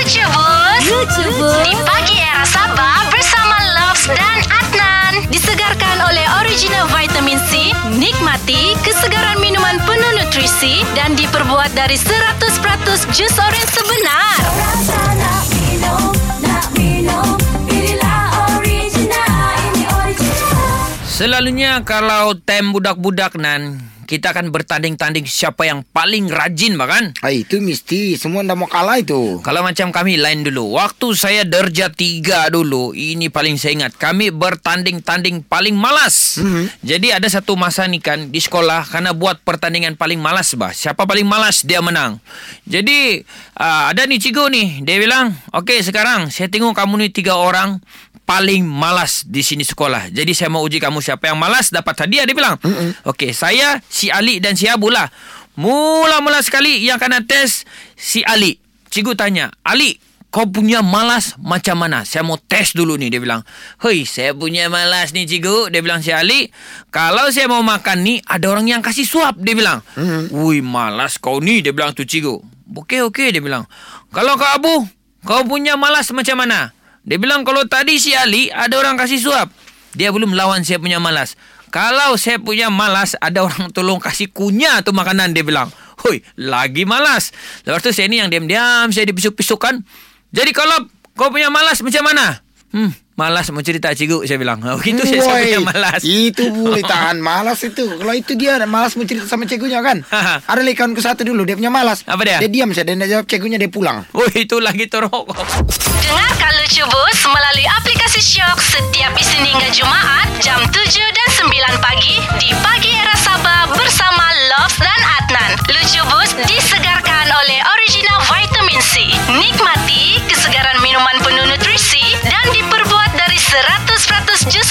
[0.00, 5.28] Lucu Bus Lucu bus Di pagi era Sabah bersama Loves dan Adnan.
[5.28, 13.34] Disegarkan oleh original vitamin C Nikmati kesegaran minuman penuh nutrisi Dan diperbuat dari 100% jus
[13.36, 14.40] oren sebenar.
[14.40, 16.08] Rasa nak minum,
[16.48, 17.28] nak minum.
[17.68, 20.80] Inilah original, ini original.
[21.04, 27.14] Selalunya kalau time budak-budak nan kita akan bertanding-tanding siapa yang paling rajin bahkan.
[27.22, 29.38] Ah, itu mesti semua dah mau kalah itu.
[29.46, 30.74] Kalau macam kami lain dulu.
[30.74, 33.94] Waktu saya derja tiga dulu, ini paling saya ingat.
[33.94, 36.42] Kami bertanding-tanding paling malas.
[36.42, 36.64] Mm-hmm.
[36.82, 40.74] Jadi ada satu masa ni kan di sekolah karena buat pertandingan paling malas bah.
[40.74, 42.18] Siapa paling malas dia menang.
[42.66, 43.22] Jadi
[43.62, 47.78] uh, ada ni cikgu ni, dia bilang, "Okey, sekarang saya tengok kamu ni tiga orang
[48.30, 50.14] paling malas di sini sekolah.
[50.14, 52.54] Jadi saya mau uji kamu siapa yang malas dapat hadiah dia bilang.
[53.02, 55.10] Okey, saya si Ali dan si Abu lah.
[55.58, 57.66] Mula-mula sekali yang kena tes
[57.98, 58.62] si Ali.
[58.86, 59.98] Cikgu tanya, "Ali,
[60.30, 62.06] kau punya malas macam mana?
[62.06, 63.42] Saya mau tes dulu ni." Dia bilang,
[63.82, 66.54] "Hei, saya punya malas ni cikgu." Dia bilang si Ali,
[66.94, 69.82] "Kalau saya mau makan ni ada orang yang kasih suap." Dia bilang.
[70.30, 72.38] "Wui, malas kau ni." Dia bilang tu cikgu.
[72.78, 73.66] "Okey, okey." Dia bilang.
[74.14, 74.74] "Kalau kau Abu,
[75.26, 76.70] kau punya malas macam mana?"
[77.04, 79.48] Dia bilang kalau tadi si Ali ada orang kasih suap.
[79.96, 81.34] Dia belum lawan saya punya malas.
[81.70, 85.70] Kalau saya punya malas ada orang tolong kasih kunyah tu makanan dia bilang.
[86.00, 87.32] Hoi, lagi malas.
[87.68, 89.84] Lepas tu saya ni yang diam-diam saya dipisuk-pisukkan.
[90.32, 92.40] Jadi kalau kau punya malas macam mana?
[92.70, 94.62] Hmm, malas mau cerita cikgu saya bilang.
[94.64, 96.00] Oh, itu saya, saya punya malas.
[96.06, 97.84] Itu boleh tahan malas itu.
[97.84, 100.00] Kalau itu dia malas mau cerita sama cikgunya kan.
[100.46, 102.06] Ada lagi kawan ke satu dulu dia punya malas.
[102.08, 102.38] Apa dia?
[102.40, 104.06] Dia diam saja dia nak jawab cikgunya dia pulang.
[104.16, 105.28] Oh, itu lagi teruk.
[106.00, 111.50] Dengarkan Lucu Bus melalui aplikasi Shock setiap Isnin hingga Jumaat jam 7 dan 9
[111.82, 115.58] pagi di Pagi Era Sabah bersama Loves dan Adnan.
[115.66, 119.02] Lucu Bus disegarkan oleh original vitamin C.
[119.34, 124.70] Nikmati kesegaran minuman penuh nutrisi dan diperbuat dari 100% jus